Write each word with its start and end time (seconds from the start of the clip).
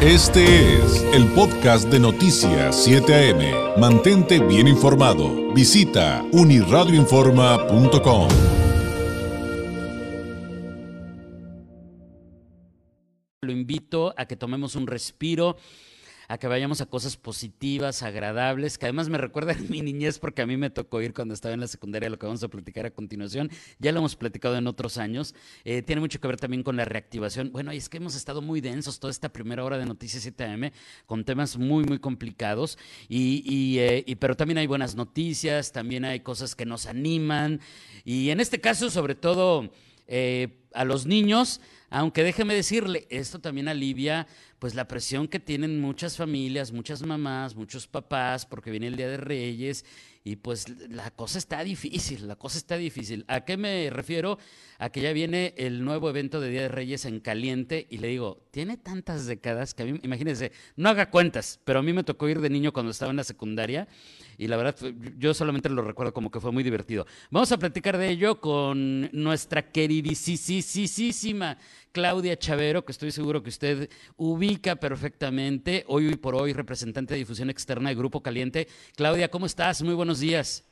Este 0.00 0.76
es 0.76 1.02
el 1.12 1.26
podcast 1.32 1.88
de 1.88 1.98
Noticias 1.98 2.84
7 2.84 3.32
AM. 3.32 3.80
Mantente 3.80 4.38
bien 4.38 4.68
informado. 4.68 5.52
Visita 5.52 6.24
uniradioinforma.com. 6.30 8.28
Lo 13.42 13.50
invito 13.50 14.14
a 14.16 14.26
que 14.26 14.36
tomemos 14.36 14.76
un 14.76 14.86
respiro 14.86 15.56
a 16.28 16.36
que 16.36 16.46
vayamos 16.46 16.80
a 16.82 16.86
cosas 16.86 17.16
positivas, 17.16 18.02
agradables, 18.02 18.76
que 18.76 18.84
además 18.86 19.08
me 19.08 19.16
recuerda 19.16 19.52
a 19.52 19.56
mi 19.56 19.80
niñez 19.80 20.18
porque 20.18 20.42
a 20.42 20.46
mí 20.46 20.56
me 20.58 20.68
tocó 20.68 21.00
ir 21.00 21.14
cuando 21.14 21.32
estaba 21.32 21.54
en 21.54 21.60
la 21.60 21.66
secundaria, 21.66 22.10
lo 22.10 22.18
que 22.18 22.26
vamos 22.26 22.42
a 22.42 22.48
platicar 22.48 22.84
a 22.84 22.90
continuación. 22.90 23.50
Ya 23.78 23.92
lo 23.92 23.98
hemos 24.00 24.14
platicado 24.14 24.56
en 24.56 24.66
otros 24.66 24.98
años. 24.98 25.34
Eh, 25.64 25.82
tiene 25.82 26.00
mucho 26.00 26.20
que 26.20 26.28
ver 26.28 26.36
también 26.36 26.62
con 26.62 26.76
la 26.76 26.84
reactivación. 26.84 27.50
Bueno, 27.50 27.72
y 27.72 27.78
es 27.78 27.88
que 27.88 27.96
hemos 27.96 28.14
estado 28.14 28.42
muy 28.42 28.60
densos 28.60 29.00
toda 29.00 29.10
esta 29.10 29.30
primera 29.30 29.64
hora 29.64 29.78
de 29.78 29.86
Noticias 29.86 30.26
7am 30.26 30.70
con 31.06 31.24
temas 31.24 31.56
muy, 31.56 31.84
muy 31.84 31.98
complicados. 31.98 32.78
Y, 33.08 33.78
eh, 33.78 34.04
y, 34.06 34.16
pero 34.16 34.36
también 34.36 34.58
hay 34.58 34.66
buenas 34.66 34.94
noticias, 34.96 35.72
también 35.72 36.04
hay 36.04 36.20
cosas 36.20 36.54
que 36.54 36.66
nos 36.66 36.86
animan. 36.86 37.60
Y 38.04 38.28
en 38.28 38.40
este 38.40 38.60
caso, 38.60 38.90
sobre 38.90 39.14
todo 39.14 39.70
eh, 40.06 40.48
a 40.72 40.84
los 40.84 41.06
niños, 41.06 41.60
aunque 41.90 42.22
déjeme 42.22 42.54
decirle, 42.54 43.06
esto 43.10 43.38
también 43.38 43.68
alivia 43.68 44.26
pues 44.58 44.74
la 44.74 44.88
presión 44.88 45.28
que 45.28 45.38
tienen 45.38 45.80
muchas 45.80 46.16
familias, 46.16 46.72
muchas 46.72 47.02
mamás, 47.02 47.54
muchos 47.54 47.86
papás, 47.86 48.44
porque 48.44 48.70
viene 48.70 48.88
el 48.88 48.96
Día 48.96 49.08
de 49.08 49.16
Reyes 49.16 49.84
y 50.24 50.36
pues 50.36 50.68
la 50.90 51.10
cosa 51.12 51.38
está 51.38 51.62
difícil, 51.62 52.26
la 52.26 52.36
cosa 52.36 52.58
está 52.58 52.76
difícil. 52.76 53.24
¿A 53.28 53.44
qué 53.44 53.56
me 53.56 53.88
refiero? 53.88 54.38
A 54.78 54.90
que 54.90 55.00
ya 55.00 55.12
viene 55.12 55.54
el 55.56 55.84
nuevo 55.84 56.10
evento 56.10 56.40
de 56.40 56.50
Día 56.50 56.62
de 56.62 56.68
Reyes 56.68 57.04
en 57.04 57.20
caliente 57.20 57.86
y 57.88 57.98
le 57.98 58.08
digo, 58.08 58.46
tiene 58.50 58.76
tantas 58.76 59.26
décadas 59.26 59.74
que 59.74 59.84
a 59.84 59.86
mí, 59.86 59.98
imagínense, 60.02 60.52
no 60.76 60.88
haga 60.88 61.10
cuentas, 61.10 61.60
pero 61.64 61.78
a 61.78 61.82
mí 61.82 61.92
me 61.92 62.04
tocó 62.04 62.28
ir 62.28 62.40
de 62.40 62.50
niño 62.50 62.72
cuando 62.72 62.90
estaba 62.90 63.10
en 63.10 63.16
la 63.16 63.24
secundaria 63.24 63.86
y 64.36 64.48
la 64.48 64.56
verdad 64.56 64.76
yo 65.18 65.34
solamente 65.34 65.68
lo 65.68 65.82
recuerdo 65.82 66.12
como 66.12 66.30
que 66.30 66.40
fue 66.40 66.52
muy 66.52 66.64
divertido. 66.64 67.06
Vamos 67.30 67.50
a 67.52 67.58
platicar 67.58 67.96
de 67.96 68.10
ello 68.10 68.40
con 68.40 69.08
nuestra 69.12 69.70
queridísima 69.70 70.57
Claudia 71.92 72.38
Chavero, 72.38 72.84
que 72.84 72.92
estoy 72.92 73.10
seguro 73.10 73.42
que 73.42 73.48
usted 73.48 73.90
ubica 74.16 74.76
perfectamente, 74.76 75.84
hoy 75.88 76.16
por 76.16 76.34
hoy 76.34 76.52
representante 76.52 77.14
de 77.14 77.18
difusión 77.18 77.50
externa 77.50 77.88
de 77.88 77.96
Grupo 77.96 78.22
Caliente. 78.22 78.68
Claudia, 78.96 79.30
¿cómo 79.30 79.46
estás? 79.46 79.82
Muy 79.82 79.94
buenos 79.94 80.20
días. 80.20 80.64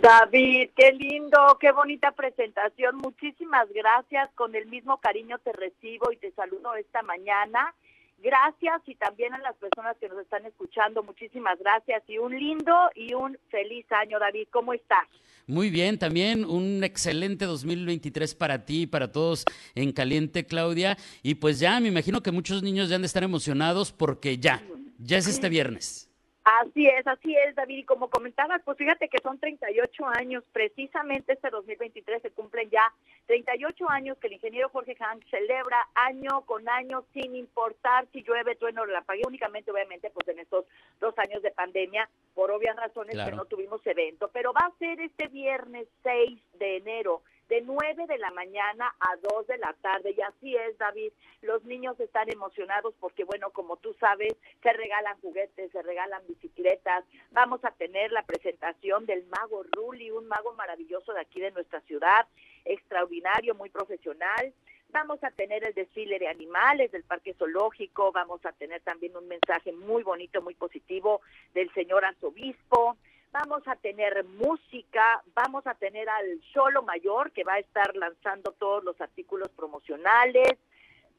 David, 0.00 0.70
qué 0.76 0.92
lindo, 0.92 1.56
qué 1.60 1.72
bonita 1.72 2.10
presentación. 2.10 2.96
Muchísimas 2.96 3.68
gracias. 3.72 4.30
Con 4.34 4.54
el 4.54 4.66
mismo 4.66 4.98
cariño 4.98 5.38
te 5.38 5.52
recibo 5.52 6.12
y 6.12 6.16
te 6.16 6.32
saludo 6.32 6.74
esta 6.74 7.02
mañana. 7.02 7.74
Gracias 8.18 8.82
y 8.86 8.94
también 8.94 9.34
a 9.34 9.38
las 9.38 9.54
personas 9.56 9.96
que 9.98 10.08
nos 10.08 10.18
están 10.18 10.46
escuchando, 10.46 11.02
muchísimas 11.02 11.58
gracias 11.58 12.02
y 12.08 12.18
un 12.18 12.38
lindo 12.38 12.74
y 12.94 13.12
un 13.12 13.38
feliz 13.50 13.84
año, 13.92 14.18
David. 14.18 14.48
¿Cómo 14.50 14.72
estás? 14.72 15.06
Muy 15.46 15.68
bien, 15.68 15.98
también 15.98 16.44
un 16.46 16.82
excelente 16.84 17.44
2023 17.44 18.34
para 18.34 18.64
ti 18.64 18.82
y 18.82 18.86
para 18.86 19.12
todos 19.12 19.44
en 19.74 19.92
Caliente, 19.92 20.46
Claudia. 20.46 20.96
Y 21.22 21.34
pues 21.34 21.58
ya, 21.58 21.78
me 21.80 21.88
imagino 21.88 22.22
que 22.22 22.32
muchos 22.32 22.62
niños 22.62 22.88
ya 22.88 22.96
han 22.96 23.02
de 23.02 23.06
estar 23.06 23.24
emocionados 23.24 23.92
porque 23.92 24.38
ya, 24.38 24.62
ya 24.98 25.18
es 25.18 25.26
este 25.26 25.50
viernes. 25.50 26.13
Así 26.44 26.86
es, 26.86 27.06
así 27.06 27.34
es, 27.34 27.54
David. 27.54 27.78
Y 27.78 27.84
como 27.84 28.10
comentabas, 28.10 28.60
pues 28.64 28.76
fíjate 28.76 29.08
que 29.08 29.16
son 29.22 29.38
38 29.38 30.06
años, 30.18 30.44
precisamente 30.52 31.32
este 31.32 31.48
2023 31.48 32.20
se 32.20 32.30
cumplen 32.32 32.68
ya 32.68 32.92
38 33.26 33.88
años 33.88 34.18
que 34.18 34.26
el 34.26 34.34
ingeniero 34.34 34.68
Jorge 34.68 34.94
Hank 34.94 35.24
celebra 35.30 35.88
año 35.94 36.42
con 36.42 36.68
año 36.68 37.04
sin 37.14 37.34
importar 37.34 38.06
si 38.12 38.22
llueve, 38.22 38.56
trueno 38.56 38.84
la 38.84 39.00
pagué 39.00 39.22
únicamente 39.26 39.70
obviamente 39.70 40.10
pues 40.10 40.28
en 40.28 40.38
estos 40.38 40.66
dos 41.00 41.18
años 41.18 41.42
de 41.42 41.50
pandemia, 41.50 42.10
por 42.34 42.50
obvias 42.50 42.76
razones 42.76 43.16
que 43.16 43.32
no 43.32 43.46
tuvimos 43.46 43.80
evento. 43.86 44.28
Pero 44.30 44.52
va 44.52 44.66
a 44.66 44.78
ser 44.78 45.00
este 45.00 45.28
viernes 45.28 45.88
6 46.02 46.38
de 46.58 46.76
enero 46.76 47.22
de 47.48 47.60
9 47.60 48.06
de 48.06 48.18
la 48.18 48.30
mañana 48.30 48.94
a 49.00 49.16
2 49.16 49.46
de 49.46 49.58
la 49.58 49.72
tarde. 49.80 50.14
Y 50.16 50.20
así 50.20 50.56
es, 50.56 50.76
David. 50.78 51.12
Los 51.42 51.64
niños 51.64 51.98
están 52.00 52.30
emocionados 52.30 52.94
porque, 53.00 53.24
bueno, 53.24 53.50
como 53.50 53.76
tú 53.76 53.94
sabes, 54.00 54.34
se 54.62 54.72
regalan 54.72 55.20
juguetes, 55.20 55.70
se 55.72 55.82
regalan 55.82 56.22
bicicletas. 56.26 57.04
Vamos 57.32 57.64
a 57.64 57.70
tener 57.72 58.12
la 58.12 58.22
presentación 58.22 59.06
del 59.06 59.26
mago 59.26 59.62
Ruli, 59.72 60.10
un 60.10 60.26
mago 60.26 60.54
maravilloso 60.54 61.12
de 61.12 61.20
aquí 61.20 61.40
de 61.40 61.50
nuestra 61.50 61.80
ciudad, 61.82 62.26
extraordinario, 62.64 63.54
muy 63.54 63.70
profesional. 63.70 64.52
Vamos 64.90 65.22
a 65.24 65.32
tener 65.32 65.66
el 65.66 65.74
desfile 65.74 66.20
de 66.20 66.28
animales 66.28 66.92
del 66.92 67.02
Parque 67.02 67.34
Zoológico, 67.34 68.12
vamos 68.12 68.44
a 68.46 68.52
tener 68.52 68.80
también 68.82 69.16
un 69.16 69.26
mensaje 69.26 69.72
muy 69.72 70.04
bonito, 70.04 70.40
muy 70.40 70.54
positivo 70.54 71.20
del 71.52 71.72
señor 71.74 72.04
arzobispo 72.04 72.96
vamos 73.34 73.66
a 73.66 73.74
tener 73.74 74.22
música, 74.24 75.20
vamos 75.34 75.66
a 75.66 75.74
tener 75.74 76.08
al 76.08 76.40
Solo 76.52 76.84
Mayor 76.84 77.32
que 77.32 77.42
va 77.42 77.54
a 77.54 77.58
estar 77.58 77.96
lanzando 77.96 78.52
todos 78.52 78.84
los 78.84 79.00
artículos 79.00 79.48
promocionales, 79.56 80.56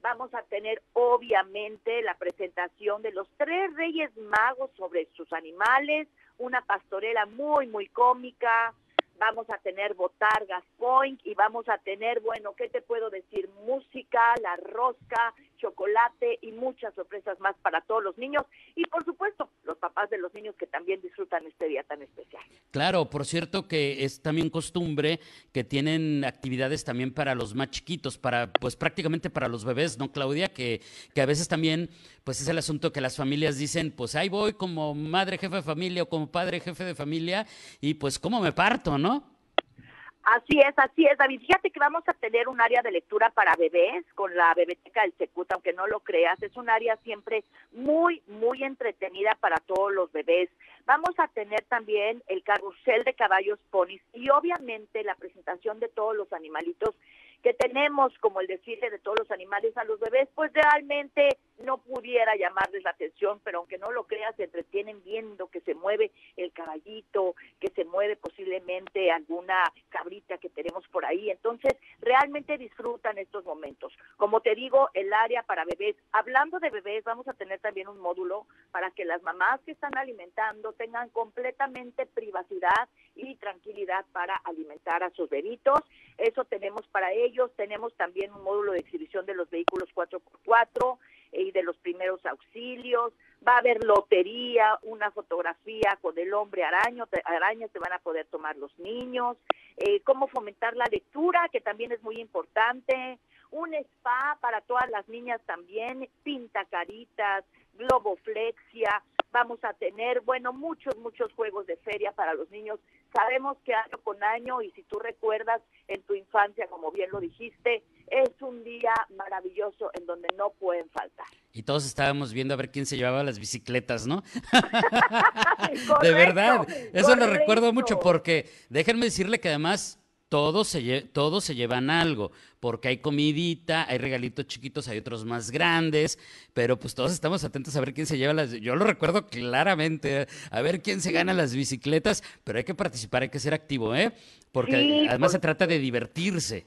vamos 0.01 0.33
a 0.33 0.41
tener 0.43 0.81
obviamente 0.93 2.01
la 2.03 2.13
presentación 2.13 3.01
de 3.01 3.11
los 3.11 3.27
tres 3.35 3.75
reyes 3.75 4.15
magos 4.15 4.71
sobre 4.77 5.09
sus 5.17 5.33
animales, 5.33 6.07
una 6.37 6.61
pastorela 6.61 7.25
muy, 7.25 7.67
muy 7.67 7.87
cómica, 7.89 8.73
vamos 9.19 9.49
a 9.49 9.57
tener 9.57 9.93
botargas 9.93 10.63
point 10.77 11.19
y 11.25 11.33
vamos 11.33 11.67
a 11.67 11.77
tener, 11.79 12.21
bueno, 12.21 12.53
¿qué 12.55 12.69
te 12.69 12.81
puedo 12.81 13.09
decir? 13.09 13.49
Música, 13.65 14.21
la 14.41 14.55
rosca, 14.55 15.33
chocolate 15.65 16.37
y 16.41 16.51
muchas 16.51 16.93
sorpresas 16.93 17.39
más 17.39 17.55
para 17.63 17.81
todos 17.81 18.03
los 18.03 18.17
niños 18.17 18.45
y 18.75 18.85
por 18.85 19.03
supuesto 19.03 19.49
los 19.63 19.77
papás 19.77 20.09
de 20.11 20.19
los 20.19 20.31
niños 20.33 20.55
que 20.57 20.67
también 20.67 21.01
disfrutan 21.01 21.45
este 21.47 21.67
día 21.67 21.83
tan 21.83 22.01
especial. 22.03 22.43
Claro, 22.69 23.09
por 23.09 23.25
cierto 23.25 23.67
que 23.67 24.03
es 24.03 24.21
también 24.21 24.49
costumbre 24.49 25.19
que 25.51 25.63
tienen 25.63 26.23
actividades 26.23 26.83
también 26.83 27.13
para 27.13 27.33
los 27.33 27.55
más 27.55 27.71
chiquitos, 27.71 28.17
para 28.17 28.51
pues 28.53 28.75
prácticamente 28.75 29.29
para 29.29 29.47
los 29.47 29.65
bebés, 29.65 29.97
¿no, 29.97 30.11
Claudia? 30.11 30.53
Que, 30.53 30.81
que 31.13 31.21
a 31.21 31.25
veces 31.25 31.47
también 31.47 31.89
pues 32.23 32.41
es 32.41 32.47
el 32.47 32.57
asunto 32.57 32.91
que 32.91 33.01
las 33.01 33.15
familias 33.17 33.57
dicen, 33.57 33.91
pues 33.91 34.15
ahí 34.15 34.29
voy 34.29 34.53
como 34.53 34.93
madre 34.93 35.37
jefe 35.37 35.55
de 35.55 35.61
familia 35.63 36.03
o 36.03 36.09
como 36.09 36.31
padre 36.31 36.59
jefe 36.59 36.83
de 36.83 36.93
familia 36.93 37.47
y 37.81 37.95
pues 37.95 38.19
cómo 38.19 38.39
me 38.39 38.51
parto, 38.51 38.97
¿no? 38.97 39.34
Así 40.25 40.59
es, 40.59 40.73
así 40.77 41.05
es, 41.05 41.15
David. 41.19 41.39
Fíjate 41.41 41.69
que 41.69 41.79
vamos 41.79 42.03
a 42.07 42.13
tener 42.13 42.47
un 42.47 42.59
área 42.59 42.81
de 42.81 42.91
lectura 42.91 43.29
para 43.29 43.55
bebés 43.55 44.03
con 44.15 44.35
la 44.35 44.55
Bebeteca 44.55 45.03
del 45.03 45.13
Secut, 45.19 45.51
aunque 45.51 45.71
no 45.71 45.85
lo 45.85 45.99
creas. 45.99 46.41
Es 46.41 46.57
un 46.57 46.67
área 46.67 46.97
siempre 47.03 47.43
muy, 47.71 48.23
muy 48.27 48.63
entretenida 48.63 49.37
para 49.39 49.57
todos 49.57 49.93
los 49.93 50.11
bebés. 50.11 50.49
Vamos 50.87 51.11
a 51.19 51.27
tener 51.27 51.63
también 51.65 52.23
el 52.27 52.41
carrusel 52.41 53.03
de 53.03 53.13
caballos 53.13 53.59
ponis 53.69 54.01
y 54.13 54.31
obviamente 54.31 55.03
la 55.03 55.13
presentación 55.13 55.79
de 55.79 55.89
todos 55.89 56.15
los 56.15 56.33
animalitos 56.33 56.95
que 57.43 57.53
tenemos 57.53 58.17
como 58.19 58.41
el 58.41 58.47
desfile 58.47 58.89
de 58.89 58.99
todos 58.99 59.19
los 59.19 59.31
animales 59.31 59.75
a 59.77 59.83
los 59.83 59.99
bebés, 59.99 60.27
pues 60.35 60.51
realmente 60.53 61.37
no 61.59 61.77
pudiera 61.77 62.35
llamarles 62.35 62.83
la 62.83 62.91
atención, 62.91 63.39
pero 63.43 63.59
aunque 63.59 63.77
no 63.77 63.91
lo 63.91 64.05
creas, 64.05 64.35
se 64.35 64.43
entretienen 64.43 65.01
viendo 65.03 65.47
que 65.47 65.61
se 65.61 65.73
mueve 65.73 66.11
el 66.35 66.51
caballito, 66.51 67.35
que 67.59 67.69
se 67.69 67.85
mueve 67.85 68.15
posiblemente 68.17 69.11
alguna 69.11 69.63
cabrita 69.89 70.37
que 70.37 70.49
tenemos 70.49 70.87
por 70.89 71.05
ahí. 71.05 71.29
Entonces, 71.29 71.73
realmente 71.99 72.57
disfrutan 72.57 73.17
estos 73.17 73.45
momentos. 73.45 73.93
Como 74.17 74.41
te 74.41 74.55
digo, 74.55 74.89
el 74.93 75.13
área 75.13 75.43
para 75.43 75.65
bebés, 75.65 75.95
hablando 76.11 76.59
de 76.59 76.69
bebés, 76.69 77.03
vamos 77.03 77.27
a 77.27 77.33
tener 77.33 77.59
también 77.59 77.87
un 77.87 77.99
módulo 77.99 78.47
para 78.71 78.91
que 78.91 79.05
las 79.05 79.21
mamás 79.23 79.61
que 79.61 79.71
están 79.71 79.97
alimentando 79.97 80.73
tengan 80.73 81.09
completamente 81.09 82.05
privacidad 82.05 82.89
y 83.15 83.35
tranquilidad 83.35 84.05
para 84.11 84.35
alimentar 84.43 85.03
a 85.03 85.09
sus 85.11 85.29
bebitos. 85.29 85.79
Eso 86.17 86.45
tenemos 86.45 86.85
para 86.87 87.11
ellos 87.11 87.51
tenemos 87.55 87.93
también 87.95 88.31
un 88.33 88.43
módulo 88.43 88.73
de 88.73 88.79
exhibición 88.79 89.25
de 89.25 89.35
los 89.35 89.49
vehículos 89.49 89.89
4x4 89.95 90.97
y 91.31 91.51
de 91.51 91.63
los 91.63 91.77
primeros 91.77 92.25
auxilios. 92.25 93.13
Va 93.47 93.55
a 93.55 93.59
haber 93.59 93.83
lotería, 93.83 94.79
una 94.83 95.11
fotografía 95.11 95.97
con 96.01 96.17
el 96.17 96.33
hombre 96.33 96.63
araño, 96.63 97.07
araña 97.25 97.67
se 97.67 97.79
van 97.79 97.93
a 97.93 97.99
poder 97.99 98.25
tomar 98.27 98.55
los 98.57 98.77
niños. 98.79 99.37
Eh, 99.77 100.01
cómo 100.01 100.27
fomentar 100.27 100.75
la 100.75 100.85
lectura, 100.85 101.49
que 101.51 101.61
también 101.61 101.91
es 101.91 102.01
muy 102.01 102.19
importante. 102.19 103.19
Un 103.51 103.73
spa 103.73 104.37
para 104.41 104.61
todas 104.61 104.89
las 104.89 105.07
niñas 105.07 105.41
también, 105.45 106.09
pintacaritas, 106.23 107.45
globoflexia, 107.73 109.03
vamos 109.35 109.59
a 109.63 109.73
tener, 109.73 110.21
bueno, 110.21 110.53
muchos, 110.53 110.95
muchos 110.95 111.29
juegos 111.33 111.67
de 111.67 111.75
feria 111.75 112.13
para 112.13 112.33
los 112.33 112.49
niños. 112.51 112.79
Sabemos 113.13 113.57
que 113.65 113.73
año 113.73 113.97
con 114.01 114.23
año, 114.23 114.61
y 114.61 114.71
si 114.71 114.83
tú 114.83 114.97
recuerdas 114.97 115.61
en 115.89 116.01
tu 116.03 116.15
infancia, 116.15 116.67
como 116.67 116.89
bien 116.89 117.09
lo 117.11 117.19
dijiste, 117.19 117.83
es 118.07 118.29
un 118.39 118.63
día 118.63 118.93
maravilloso 119.17 119.91
en 119.93 120.05
donde 120.05 120.29
no 120.37 120.51
pueden 120.51 120.89
faltar. 120.89 121.25
Y 121.51 121.63
todos 121.63 121.85
estábamos 121.85 122.31
viendo 122.31 122.53
a 122.53 122.57
ver 122.57 122.71
quién 122.71 122.85
se 122.85 122.95
llevaba 122.95 123.25
las 123.25 123.37
bicicletas, 123.37 124.07
¿no? 124.07 124.23
de 126.01 126.11
verdad, 126.13 126.65
eso 126.93 127.13
lo 127.17 127.27
recuerdo 127.27 127.73
mucho 127.73 127.99
porque 127.99 128.49
déjenme 128.69 129.03
decirle 129.03 129.41
que 129.41 129.49
además 129.49 129.99
todos 130.29 130.67
se, 130.67 131.01
todos 131.01 131.43
se 131.43 131.55
llevan 131.55 131.89
algo, 131.89 132.31
porque 132.59 132.87
hay 132.87 132.97
comidita, 132.97 133.85
hay 133.87 133.97
regalitos 133.97 134.47
chiquitos, 134.47 134.87
hay 134.87 134.97
otros 134.97 135.25
más 135.25 135.51
grandes, 135.51 136.19
pero 136.53 136.77
pues 136.77 136.95
todos 136.95 137.11
estamos 137.11 137.43
atentos 137.43 137.75
a 137.75 137.79
ver 137.79 137.93
quién 137.93 138.07
se 138.07 138.17
lleva 138.17 138.33
las... 138.33 138.51
Yo 138.51 138.75
lo 138.75 138.85
recuerdo 138.85 139.27
claramente, 139.27 140.27
a 140.51 140.61
ver 140.61 140.81
quién 140.81 141.01
se 141.01 141.11
gana 141.11 141.33
las 141.33 141.55
bicicletas, 141.55 142.23
pero 142.43 142.57
hay 142.57 142.63
que 142.63 142.75
participar, 142.75 143.21
hay 143.21 143.29
que 143.29 143.39
ser 143.39 143.53
activo, 143.53 143.95
¿eh? 143.95 144.11
Porque 144.51 145.07
además 145.09 145.31
se 145.31 145.39
trata 145.39 145.67
de 145.67 145.79
divertirse. 145.79 146.65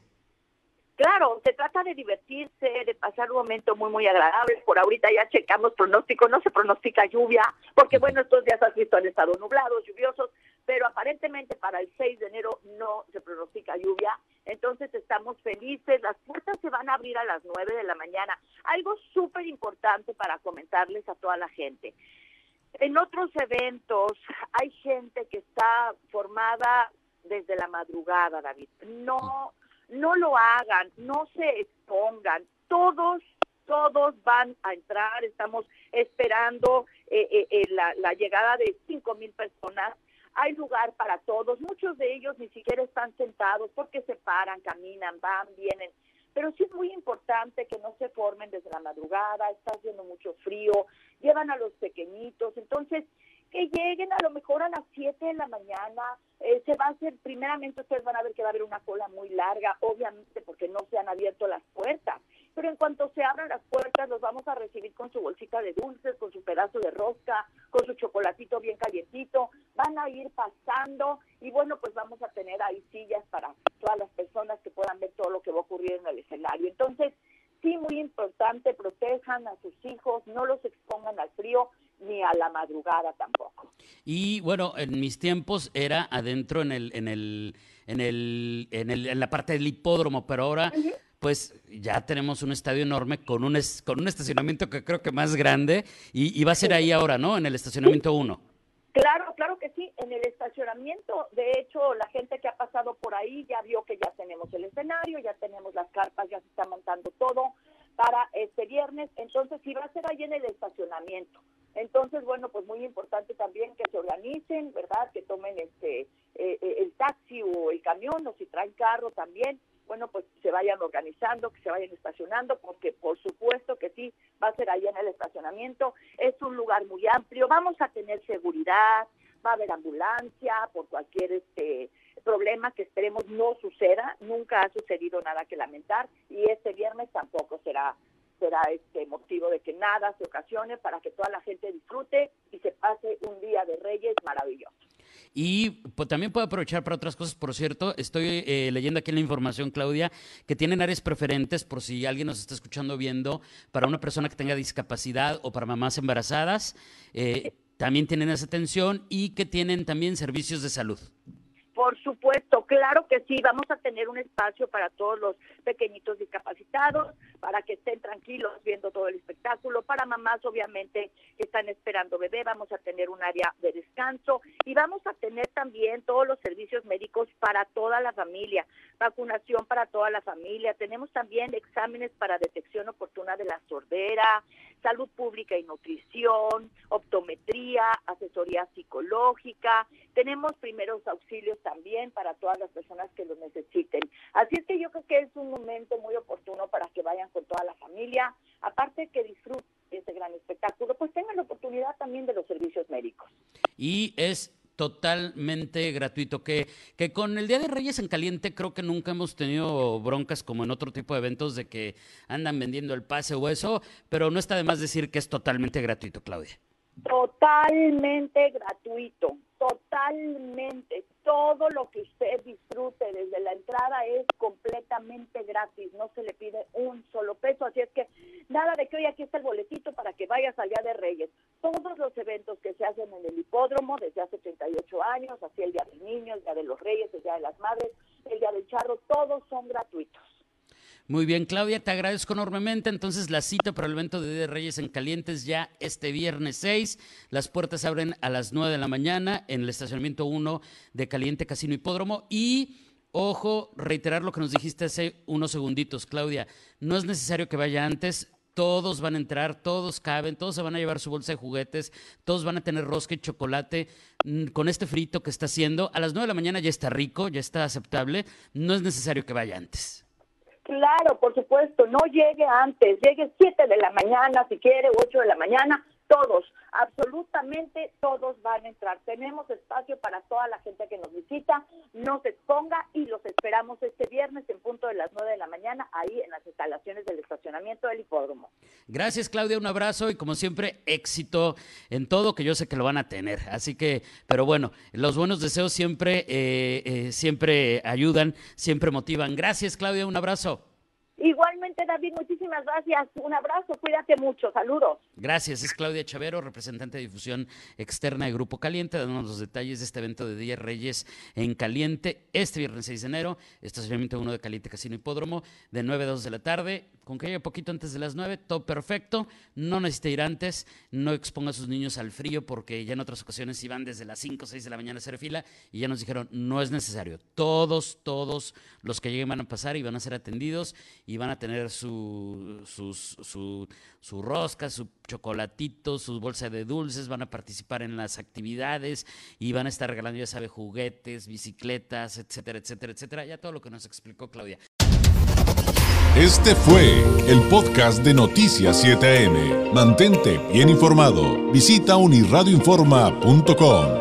Claro, 0.98 1.40
se 1.44 1.52
trata 1.52 1.84
de 1.84 1.94
divertirse, 1.94 2.68
de 2.84 2.94
pasar 2.96 3.30
un 3.30 3.38
momento 3.38 3.76
muy, 3.76 3.88
muy 3.88 4.06
agradable. 4.08 4.60
Por 4.66 4.80
ahorita 4.80 5.08
ya 5.14 5.28
checamos 5.28 5.72
pronóstico, 5.74 6.28
no 6.28 6.40
se 6.40 6.50
pronostica 6.50 7.06
lluvia, 7.06 7.42
porque 7.76 7.98
bueno, 7.98 8.20
estos 8.20 8.44
días 8.44 8.60
has 8.60 8.74
visto 8.74 8.96
han 8.96 9.06
estado 9.06 9.32
nublados, 9.38 9.84
lluviosos, 9.86 10.30
pero 10.68 10.86
aparentemente 10.86 11.56
para 11.56 11.80
el 11.80 11.90
6 11.96 12.18
de 12.18 12.26
enero 12.26 12.60
no 12.76 13.06
se 13.10 13.22
pronostica 13.22 13.78
lluvia. 13.78 14.12
Entonces 14.44 14.92
estamos 14.92 15.40
felices, 15.40 16.02
las 16.02 16.14
puertas 16.26 16.58
se 16.60 16.68
van 16.68 16.90
a 16.90 16.94
abrir 16.94 17.16
a 17.16 17.24
las 17.24 17.42
9 17.42 17.74
de 17.74 17.84
la 17.84 17.94
mañana. 17.94 18.38
Algo 18.64 18.94
súper 19.14 19.46
importante 19.46 20.12
para 20.12 20.36
comentarles 20.40 21.08
a 21.08 21.14
toda 21.14 21.38
la 21.38 21.48
gente. 21.48 21.94
En 22.74 22.98
otros 22.98 23.30
eventos 23.36 24.12
hay 24.60 24.70
gente 24.82 25.26
que 25.28 25.38
está 25.38 25.94
formada 26.10 26.92
desde 27.24 27.56
la 27.56 27.68
madrugada, 27.68 28.42
David. 28.42 28.68
No 28.88 29.54
no 29.88 30.16
lo 30.16 30.36
hagan, 30.36 30.92
no 30.98 31.30
se 31.34 31.60
expongan, 31.60 32.44
todos 32.68 33.22
todos 33.64 34.22
van 34.22 34.54
a 34.62 34.74
entrar, 34.74 35.24
estamos 35.24 35.66
esperando 35.92 36.84
eh, 37.06 37.26
eh, 37.30 37.46
eh, 37.50 37.62
la, 37.70 37.94
la, 37.96 38.12
llegada 38.12 38.58
de 38.58 38.76
cinco 38.86 39.14
mil 39.14 39.30
personas. 39.32 39.94
Hay 40.40 40.52
lugar 40.52 40.92
para 40.92 41.18
todos, 41.18 41.60
muchos 41.60 41.98
de 41.98 42.14
ellos 42.14 42.38
ni 42.38 42.48
siquiera 42.50 42.82
están 42.82 43.12
sentados 43.16 43.70
porque 43.74 44.02
se 44.02 44.14
paran, 44.14 44.60
caminan, 44.60 45.18
van, 45.20 45.48
vienen. 45.56 45.90
Pero 46.32 46.52
sí 46.52 46.62
es 46.62 46.72
muy 46.72 46.92
importante 46.92 47.66
que 47.66 47.78
no 47.78 47.96
se 47.98 48.08
formen 48.10 48.48
desde 48.50 48.70
la 48.70 48.78
madrugada, 48.78 49.50
está 49.50 49.72
haciendo 49.76 50.04
mucho 50.04 50.34
frío, 50.44 50.86
llevan 51.20 51.50
a 51.50 51.56
los 51.56 51.72
pequeñitos. 51.72 52.56
Entonces, 52.56 53.04
que 53.50 53.68
lleguen 53.68 54.12
a 54.12 54.22
lo 54.22 54.30
mejor 54.30 54.62
a 54.62 54.68
las 54.68 54.84
7 54.94 55.24
de 55.24 55.34
la 55.34 55.48
mañana. 55.48 56.02
Eh, 56.40 56.62
se 56.64 56.74
va 56.76 56.86
a 56.86 56.90
hacer, 56.90 57.14
primeramente 57.22 57.80
ustedes 57.80 58.04
van 58.04 58.16
a 58.16 58.22
ver 58.22 58.32
que 58.34 58.42
va 58.42 58.48
a 58.48 58.50
haber 58.50 58.62
una 58.62 58.80
cola 58.80 59.08
muy 59.08 59.28
larga, 59.30 59.76
obviamente 59.80 60.40
porque 60.42 60.68
no 60.68 60.78
se 60.90 60.98
han 60.98 61.08
abierto 61.08 61.48
las 61.48 61.62
puertas. 61.74 62.20
Pero 62.54 62.68
en 62.68 62.76
cuanto 62.76 63.10
se 63.14 63.24
abran 63.24 63.48
las 63.48 63.62
puertas, 63.70 64.08
los 64.08 64.20
vamos 64.20 64.46
a 64.46 64.54
recibir 64.54 64.94
con 64.94 65.10
su 65.10 65.20
bolsita 65.20 65.60
de 65.62 65.72
dulces, 65.72 66.16
con 66.16 66.32
su 66.32 66.42
pedazo 66.42 66.78
de 66.78 66.90
rosca, 66.90 67.48
con 67.70 67.86
su 67.86 67.94
chocolatito 67.94 68.60
bien 68.60 68.76
calientito. 68.76 69.50
Van 69.74 69.98
a 69.98 70.08
ir 70.08 70.30
pasando 70.30 71.20
y 71.40 71.50
bueno, 71.50 71.78
pues 71.78 71.94
vamos 71.94 72.22
a 72.22 72.28
tener 72.28 72.60
ahí 72.62 72.82
sillas 72.90 73.24
para 73.30 73.54
todas 73.80 73.98
las 73.98 74.08
personas 74.10 74.58
que 74.60 74.70
puedan 74.70 74.98
ver 75.00 75.12
todo 75.16 75.30
lo 75.30 75.40
que 75.40 75.50
va 75.50 75.58
a 75.58 75.62
ocurrir 75.62 75.92
en 75.92 76.06
el 76.06 76.18
escenario. 76.18 76.68
Entonces, 76.68 77.12
sí, 77.62 77.76
muy 77.76 78.00
importante, 78.00 78.74
protejan 78.74 79.46
a 79.48 79.56
sus 79.62 79.74
hijos, 79.84 80.26
no 80.26 80.46
los 80.46 80.64
expongan 80.64 81.18
al 81.18 81.30
frío 81.30 81.70
ni 82.00 82.22
a 82.22 82.32
la 82.34 82.48
madrugada 82.50 83.12
tampoco. 83.14 83.72
Y 84.04 84.40
bueno, 84.40 84.74
en 84.76 85.00
mis 85.00 85.18
tiempos 85.18 85.70
era 85.74 86.08
adentro 86.10 86.62
en 86.62 86.72
el, 86.72 86.90
en 86.94 87.08
el, 87.08 87.56
en 87.86 88.00
el, 88.00 88.68
en, 88.70 88.90
el, 88.90 89.06
en 89.06 89.20
la 89.20 89.30
parte 89.30 89.54
del 89.54 89.66
hipódromo, 89.66 90.26
pero 90.26 90.44
ahora 90.44 90.72
pues 91.18 91.60
ya 91.68 92.04
tenemos 92.06 92.42
un 92.42 92.52
estadio 92.52 92.82
enorme 92.82 93.18
con 93.18 93.44
un, 93.44 93.58
con 93.84 94.00
un 94.00 94.08
estacionamiento 94.08 94.70
que 94.70 94.84
creo 94.84 95.02
que 95.02 95.12
más 95.12 95.36
grande 95.36 95.84
y, 96.12 96.44
va 96.44 96.52
a 96.52 96.54
ser 96.54 96.72
ahí 96.72 96.92
ahora, 96.92 97.18
¿no? 97.18 97.36
En 97.36 97.46
el 97.46 97.54
estacionamiento 97.54 98.12
1. 98.12 98.40
Claro, 98.92 99.34
claro 99.36 99.58
que 99.58 99.70
sí. 99.70 99.92
En 99.98 100.12
el 100.12 100.20
estacionamiento, 100.26 101.28
de 101.32 101.52
hecho, 101.58 101.94
la 101.94 102.06
gente 102.08 102.38
que 102.38 102.48
ha 102.48 102.56
pasado 102.56 102.94
por 102.94 103.14
ahí 103.14 103.44
ya 103.48 103.60
vio 103.62 103.82
que 103.82 103.96
ya 103.96 104.10
tenemos 104.16 104.52
el 104.52 104.64
escenario, 104.64 105.18
ya 105.18 105.34
tenemos 105.34 105.74
las 105.74 105.88
carpas, 105.90 106.28
ya 106.30 106.40
se 106.40 106.48
está 106.48 106.64
montando 106.66 107.12
todo 107.18 107.52
para 107.96 108.28
este 108.32 108.66
viernes. 108.66 109.10
Entonces, 109.16 109.60
sí 109.62 109.74
va 109.74 109.84
a 109.84 109.92
ser 109.92 110.04
ahí 110.10 110.22
en 110.22 110.32
el 110.32 110.44
estacionamiento. 110.46 111.40
Entonces, 111.74 112.24
bueno, 112.24 112.48
pues 112.48 112.66
muy 112.66 112.84
importante 112.84 113.34
también 113.34 113.74
que 113.76 113.88
se 113.90 113.98
organicen, 113.98 114.72
¿verdad? 114.72 115.10
Que 115.12 115.22
tomen 115.22 115.58
este 115.58 116.00
eh, 116.00 116.58
eh, 116.60 116.76
el 116.78 116.92
taxi 116.92 117.42
o 117.42 117.70
el 117.70 117.80
camión 117.82 118.26
o 118.26 118.34
si 118.38 118.46
traen 118.46 118.72
carro 118.72 119.10
también, 119.10 119.60
bueno, 119.88 120.06
pues 120.08 120.24
se 120.42 120.50
vayan 120.50 120.80
organizando, 120.80 121.50
que 121.50 121.60
se 121.62 121.70
vayan 121.70 121.90
estacionando, 121.90 122.58
porque 122.58 122.92
por 122.92 123.18
supuesto 123.18 123.76
que 123.76 123.90
sí, 123.90 124.12
va 124.42 124.48
a 124.48 124.54
ser 124.54 124.70
ahí 124.70 124.86
en 124.86 124.96
el 124.96 125.08
estacionamiento. 125.08 125.94
Es 126.18 126.40
un 126.42 126.56
lugar 126.56 126.84
muy 126.86 127.04
amplio, 127.08 127.48
vamos 127.48 127.74
a 127.80 127.88
tener 127.88 128.24
seguridad, 128.26 129.08
va 129.44 129.50
a 129.50 129.54
haber 129.54 129.72
ambulancia 129.72 130.54
por 130.72 130.86
cualquier 130.88 131.32
este 131.32 131.90
problema 132.22 132.70
que 132.72 132.82
esperemos 132.82 133.26
no 133.28 133.56
suceda, 133.60 134.16
nunca 134.20 134.60
ha 134.60 134.68
sucedido 134.70 135.20
nada 135.22 135.46
que 135.46 135.56
lamentar 135.56 136.08
y 136.28 136.50
este 136.50 136.72
viernes 136.72 137.10
tampoco 137.10 137.60
será 137.64 137.96
será 138.38 138.62
este 138.70 139.04
motivo 139.06 139.50
de 139.50 139.60
que 139.60 139.72
nada 139.72 140.14
se 140.16 140.24
ocasione 140.24 140.76
para 140.76 141.00
que 141.00 141.10
toda 141.10 141.28
la 141.30 141.40
gente 141.40 141.72
disfrute 141.72 142.30
y 142.52 142.58
se 142.60 142.70
pase 142.70 143.18
un 143.26 143.40
día 143.40 143.64
de 143.64 143.76
Reyes 143.76 144.14
maravilloso. 144.24 144.87
Y 145.34 145.70
pues, 145.70 146.08
también 146.08 146.32
puedo 146.32 146.46
aprovechar 146.46 146.82
para 146.84 146.96
otras 146.96 147.16
cosas, 147.16 147.34
por 147.34 147.54
cierto, 147.54 147.94
estoy 147.96 148.44
eh, 148.46 148.70
leyendo 148.72 148.98
aquí 148.98 149.12
la 149.12 149.20
información, 149.20 149.70
Claudia, 149.70 150.10
que 150.46 150.56
tienen 150.56 150.82
áreas 150.82 151.00
preferentes 151.00 151.64
por 151.64 151.80
si 151.80 152.06
alguien 152.06 152.26
nos 152.26 152.40
está 152.40 152.54
escuchando 152.54 152.96
viendo, 152.96 153.40
para 153.72 153.86
una 153.86 154.00
persona 154.00 154.28
que 154.28 154.36
tenga 154.36 154.54
discapacidad 154.54 155.38
o 155.42 155.52
para 155.52 155.66
mamás 155.66 155.98
embarazadas, 155.98 156.76
eh, 157.14 157.52
también 157.76 158.06
tienen 158.06 158.28
esa 158.28 158.46
atención 158.46 159.04
y 159.08 159.34
que 159.34 159.46
tienen 159.46 159.84
también 159.84 160.16
servicios 160.16 160.62
de 160.62 160.68
salud. 160.68 160.98
Por 161.78 161.96
supuesto, 162.02 162.66
claro 162.66 163.06
que 163.06 163.20
sí, 163.20 163.36
vamos 163.40 163.70
a 163.70 163.76
tener 163.76 164.08
un 164.08 164.18
espacio 164.18 164.66
para 164.66 164.90
todos 164.90 165.20
los 165.20 165.36
pequeñitos 165.62 166.18
discapacitados, 166.18 167.14
para 167.38 167.62
que 167.62 167.74
estén 167.74 168.00
tranquilos 168.00 168.50
viendo 168.64 168.90
todo 168.90 169.06
el 169.06 169.14
espectáculo, 169.14 169.82
para 169.82 170.04
mamás 170.04 170.44
obviamente 170.44 171.12
que 171.36 171.44
están 171.44 171.68
esperando 171.68 172.18
bebé, 172.18 172.42
vamos 172.42 172.72
a 172.72 172.78
tener 172.78 173.08
un 173.08 173.22
área 173.22 173.54
de 173.62 173.70
descanso 173.98 174.40
y 174.64 174.74
vamos 174.74 175.00
a 175.06 175.14
tener 175.14 175.46
también 175.48 176.02
todos 176.02 176.26
los 176.26 176.38
servicios 176.40 176.84
médicos 176.84 177.28
para 177.40 177.64
toda 177.66 178.00
la 178.00 178.12
familia, 178.12 178.64
vacunación 178.98 179.66
para 179.66 179.86
toda 179.86 180.10
la 180.10 180.20
familia, 180.20 180.74
tenemos 180.74 181.10
también 181.10 181.52
exámenes 181.54 182.12
para 182.18 182.38
detección 182.38 182.88
oportuna 182.88 183.36
de 183.36 183.44
la 183.44 183.60
sordera, 183.68 184.44
salud 184.82 185.08
pública 185.16 185.58
y 185.58 185.64
nutrición, 185.64 186.70
optometría, 186.90 187.90
asesoría 188.06 188.68
psicológica, 188.74 189.88
tenemos 190.14 190.52
primeros 190.60 191.06
auxilios 191.08 191.58
también 191.62 192.10
para 192.12 192.34
todas 192.34 192.58
las 192.58 192.70
personas 192.70 193.10
que 193.16 193.24
lo 193.24 193.34
necesiten. 193.36 194.02
Así 194.32 194.54
es 194.58 194.66
que 194.66 194.78
yo 194.78 194.90
creo 194.90 195.06
que 195.06 195.18
es 195.18 195.30
un 195.34 195.50
momento 195.50 195.98
muy 195.98 196.14
oportuno 196.14 196.68
para 196.68 196.88
que 196.88 197.02
vayan 197.02 197.28
con 197.30 197.44
toda 197.44 197.64
la 197.64 197.74
familia, 197.74 198.34
aparte 198.60 199.08
que 199.08 199.24
disfruten 199.24 199.64
este 199.90 200.12
gran 200.12 200.32
espectáculo, 200.34 200.94
pues 200.94 201.12
tengan 201.12 201.36
la 201.36 201.42
oportunidad 201.42 201.96
también 201.98 202.26
de 202.26 202.34
los 202.34 202.46
servicios 202.46 202.88
médicos. 202.90 203.27
Y 203.78 204.12
es 204.18 204.52
totalmente 204.78 205.90
gratuito. 205.90 206.44
Que, 206.44 206.68
que 206.96 207.12
con 207.12 207.36
el 207.36 207.48
Día 207.48 207.58
de 207.58 207.66
Reyes 207.66 207.98
en 207.98 208.06
caliente 208.06 208.54
creo 208.54 208.74
que 208.74 208.82
nunca 208.82 209.10
hemos 209.10 209.34
tenido 209.34 210.00
broncas 210.00 210.42
como 210.42 210.62
en 210.64 210.70
otro 210.70 210.92
tipo 210.92 211.14
de 211.14 211.18
eventos 211.18 211.56
de 211.56 211.66
que 211.66 211.96
andan 212.28 212.58
vendiendo 212.58 212.94
el 212.94 213.02
pase 213.02 213.34
o 213.34 213.48
eso, 213.48 213.82
pero 214.08 214.30
no 214.30 214.38
está 214.38 214.54
de 214.54 214.64
más 214.64 214.78
decir 214.78 215.10
que 215.10 215.18
es 215.18 215.28
totalmente 215.28 215.82
gratuito, 215.82 216.22
Claudia. 216.22 216.60
Totalmente 217.04 218.50
gratuito, 218.50 219.36
totalmente. 219.58 221.04
Todo 221.24 221.68
lo 221.70 221.90
que 221.90 222.02
usted 222.02 222.42
disfrute 222.44 223.12
desde 223.12 223.40
la 223.40 223.52
entrada 223.52 224.04
es 224.06 224.26
completamente 224.38 225.42
gratis, 225.42 225.92
no 225.94 226.10
se 226.14 226.22
le 226.22 226.32
pide 226.34 226.66
un 226.72 227.04
solo 227.12 227.34
peso, 227.34 227.66
así 227.66 227.80
es 227.80 227.90
que 227.90 228.06
nada 228.48 228.74
de 228.76 228.88
que 228.88 228.96
hoy 228.96 229.06
aquí 229.06 229.22
está 229.22 229.38
el 229.38 229.44
boletito 229.44 229.92
para 229.92 230.12
que 230.12 230.26
vayas 230.26 230.58
allá 230.58 230.80
de 230.82 230.94
Reyes. 230.94 231.30
Todos 231.60 231.98
los 231.98 232.16
eventos 232.16 232.58
que 232.60 232.74
se 232.74 232.84
hacen 232.84 233.12
en 233.12 233.26
el 233.26 233.38
hipódromo 233.38 233.96
desde 233.98 234.22
hace 234.22 234.38
38 234.38 235.02
años, 235.02 235.42
así 235.42 235.62
el 235.62 235.72
Día 235.72 235.86
del 235.90 236.04
Niño, 236.04 236.34
el 236.34 236.42
Día 236.42 236.54
de 236.54 236.64
los 236.64 236.80
Reyes, 236.80 237.12
el 237.12 237.22
Día 237.22 237.34
de 237.34 237.40
las 237.40 237.58
Madres, 237.58 237.90
el 238.24 238.40
Día 238.40 238.52
del 238.52 238.66
Charro, 238.66 238.98
todos 239.06 239.42
son 239.48 239.68
gratuitos. 239.68 240.37
Muy 241.10 241.24
bien, 241.24 241.46
Claudia, 241.46 241.82
te 241.82 241.90
agradezco 241.90 242.34
enormemente. 242.34 242.90
Entonces, 242.90 243.30
la 243.30 243.40
cita 243.40 243.72
para 243.72 243.86
el 243.86 243.94
evento 243.94 244.20
de 244.20 244.46
Reyes 244.46 244.76
en 244.76 244.90
Calientes 244.90 245.46
ya 245.46 245.70
este 245.80 246.12
viernes 246.12 246.58
6. 246.58 246.98
Las 247.30 247.48
puertas 247.48 247.86
abren 247.86 248.14
a 248.20 248.28
las 248.28 248.52
9 248.52 248.70
de 248.70 248.76
la 248.76 248.88
mañana 248.88 249.42
en 249.48 249.62
el 249.62 249.70
estacionamiento 249.70 250.26
1 250.26 250.60
de 250.92 251.08
Caliente 251.08 251.46
Casino 251.46 251.72
Hipódromo. 251.72 252.26
Y, 252.28 252.76
ojo, 253.10 253.70
reiterar 253.78 254.22
lo 254.22 254.32
que 254.32 254.40
nos 254.40 254.50
dijiste 254.50 254.84
hace 254.84 255.22
unos 255.24 255.50
segunditos, 255.50 256.04
Claudia. 256.04 256.46
No 256.78 256.94
es 256.98 257.06
necesario 257.06 257.48
que 257.48 257.56
vaya 257.56 257.86
antes. 257.86 258.28
Todos 258.52 259.00
van 259.00 259.14
a 259.14 259.18
entrar, 259.18 259.62
todos 259.62 260.00
caben, 260.00 260.36
todos 260.36 260.56
se 260.56 260.62
van 260.62 260.76
a 260.76 260.78
llevar 260.78 261.00
su 261.00 261.08
bolsa 261.08 261.32
de 261.32 261.36
juguetes, 261.36 261.90
todos 262.24 262.44
van 262.44 262.58
a 262.58 262.64
tener 262.64 262.84
rosca 262.84 263.14
y 263.14 263.18
chocolate 263.18 263.88
mm, 264.24 264.48
con 264.48 264.68
este 264.68 264.86
frito 264.86 265.22
que 265.22 265.30
está 265.30 265.46
haciendo. 265.46 265.90
A 265.94 266.00
las 266.00 266.12
9 266.12 266.24
de 266.24 266.28
la 266.28 266.34
mañana 266.34 266.60
ya 266.60 266.68
está 266.68 266.90
rico, 266.90 267.28
ya 267.28 267.40
está 267.40 267.64
aceptable. 267.64 268.26
No 268.52 268.74
es 268.74 268.82
necesario 268.82 269.24
que 269.24 269.32
vaya 269.32 269.56
antes. 269.56 270.04
Claro, 270.68 271.18
por 271.18 271.34
supuesto, 271.34 271.86
no 271.86 272.00
llegue 272.12 272.44
antes, 272.44 273.00
llegue 273.00 273.32
7 273.40 273.66
de 273.68 273.76
la 273.78 273.88
mañana 273.88 274.44
si 274.50 274.58
quiere, 274.58 274.90
8 275.02 275.20
de 275.20 275.26
la 275.26 275.34
mañana, 275.34 275.82
todos, 276.08 276.44
absolutamente 276.72 277.94
todos 278.00 278.40
van 278.42 278.66
a 278.66 278.68
entrar. 278.68 278.98
Tenemos 279.06 279.48
espacio 279.48 279.98
para 279.98 280.20
toda 280.28 280.46
la 280.48 280.58
gente 280.58 280.86
que 280.86 280.98
nos 280.98 281.10
visita, 281.10 281.64
nos 281.94 282.22
exponga 282.26 282.86
y 282.92 283.06
los 283.06 283.24
esperamos 283.24 283.82
este 283.82 284.08
viernes 284.08 284.44
en 284.50 284.60
punto 284.60 284.88
de 284.88 284.94
las 284.94 285.10
9 285.14 285.30
de 285.30 285.38
la 285.38 285.46
mañana 285.46 285.88
ahí 285.90 286.20
en 286.20 286.28
las 286.28 286.46
instalaciones 286.46 287.06
del 287.06 287.20
estacionamiento 287.20 287.88
del 287.88 288.00
hipódromo. 288.00 288.50
Gracias 288.90 289.28
Claudia, 289.28 289.58
un 289.58 289.66
abrazo 289.66 290.08
y 290.08 290.14
como 290.14 290.34
siempre 290.34 290.80
éxito 290.86 291.56
en 291.90 292.06
todo 292.06 292.34
que 292.34 292.42
yo 292.42 292.54
sé 292.54 292.68
que 292.68 292.76
lo 292.76 292.84
van 292.84 292.96
a 292.96 293.06
tener. 293.06 293.40
Así 293.50 293.74
que, 293.74 294.02
pero 294.26 294.46
bueno, 294.46 294.72
los 294.92 295.14
buenos 295.14 295.40
deseos 295.40 295.74
siempre, 295.74 296.24
eh, 296.26 296.82
eh, 296.86 297.12
siempre 297.12 297.82
ayudan, 297.84 298.34
siempre 298.56 298.90
motivan. 298.90 299.36
Gracias 299.36 299.76
Claudia, 299.76 300.06
un 300.06 300.16
abrazo. 300.16 300.64
David, 301.76 302.14
muchísimas 302.18 302.64
gracias. 302.64 303.08
Un 303.14 303.32
abrazo, 303.34 303.74
cuídate 303.80 304.16
mucho. 304.16 304.50
Saludos. 304.52 304.98
Gracias. 305.16 305.62
Es 305.62 305.72
Claudia 305.74 306.04
Chavero, 306.04 306.40
representante 306.40 306.98
de 306.98 307.04
difusión 307.04 307.46
externa 307.76 308.26
de 308.26 308.32
Grupo 308.32 308.58
Caliente, 308.58 308.98
dándonos 308.98 309.26
los 309.26 309.38
detalles 309.38 309.78
de 309.80 309.84
este 309.84 309.98
evento 309.98 310.26
de 310.26 310.36
Día 310.36 310.56
Reyes 310.56 311.06
en 311.34 311.54
Caliente 311.54 312.28
este 312.32 312.60
viernes 312.60 312.86
6 312.86 313.02
de 313.02 313.06
enero. 313.08 313.38
Estacionamiento 313.60 314.18
uno 314.18 314.32
de 314.32 314.40
Caliente 314.40 314.70
Casino 314.70 314.94
Hipódromo, 314.94 315.42
de 315.70 315.82
9 315.82 316.04
a 316.04 316.06
2 316.08 316.24
de 316.24 316.30
la 316.30 316.38
tarde. 316.38 316.90
Con 317.04 317.16
que 317.16 317.26
haya 317.26 317.40
poquito 317.40 317.72
antes 317.72 317.94
de 317.94 317.98
las 317.98 318.14
9, 318.14 318.36
todo 318.36 318.66
perfecto. 318.66 319.26
No 319.54 319.80
necesita 319.80 320.08
ir 320.10 320.20
antes. 320.20 320.66
No 320.90 321.12
exponga 321.12 321.50
a 321.50 321.54
sus 321.54 321.66
niños 321.66 321.96
al 321.96 322.10
frío, 322.10 322.44
porque 322.44 322.84
ya 322.84 322.92
en 322.92 323.00
otras 323.00 323.22
ocasiones 323.22 323.62
iban 323.64 323.84
desde 323.84 324.04
las 324.04 324.18
5 324.18 324.44
o 324.44 324.46
6 324.46 324.64
de 324.64 324.70
la 324.70 324.76
mañana 324.76 324.98
a 324.98 324.98
hacer 324.98 325.18
fila 325.18 325.44
y 325.72 325.80
ya 325.80 325.88
nos 325.88 326.00
dijeron, 326.00 326.28
no 326.30 326.60
es 326.60 326.70
necesario. 326.70 327.18
Todos, 327.34 327.98
todos 328.02 328.54
los 328.82 329.00
que 329.00 329.10
lleguen 329.10 329.28
van 329.28 329.40
a 329.40 329.48
pasar 329.48 329.76
y 329.76 329.82
van 329.82 329.96
a 329.96 330.00
ser 330.00 330.14
atendidos 330.14 330.74
y 331.06 331.16
van 331.16 331.30
a 331.30 331.38
tener 331.38 331.57
su, 331.68 332.60
sus, 332.64 333.16
su, 333.20 333.68
su 334.00 334.22
rosca, 334.22 334.70
su 334.70 334.88
chocolatito, 335.06 335.98
su 335.98 336.18
bolsa 336.20 336.48
de 336.50 336.64
dulces, 336.64 337.08
van 337.08 337.22
a 337.22 337.30
participar 337.30 337.82
en 337.82 337.96
las 337.96 338.18
actividades 338.18 339.06
y 339.38 339.52
van 339.52 339.66
a 339.66 339.68
estar 339.68 339.90
regalando, 339.90 340.18
ya 340.18 340.26
sabe, 340.26 340.48
juguetes, 340.48 341.26
bicicletas, 341.26 342.18
etcétera, 342.18 342.58
etcétera, 342.58 342.92
etcétera. 342.92 343.26
Ya 343.26 343.38
todo 343.38 343.52
lo 343.52 343.60
que 343.60 343.70
nos 343.70 343.86
explicó 343.86 344.30
Claudia. 344.30 344.58
Este 346.16 346.54
fue 346.54 347.02
el 347.28 347.40
podcast 347.48 348.02
de 348.02 348.14
Noticias 348.14 348.84
7am. 348.84 349.72
Mantente 349.72 350.38
bien 350.52 350.68
informado. 350.68 351.50
Visita 351.52 351.96
unirradioinforma.com. 351.96 353.97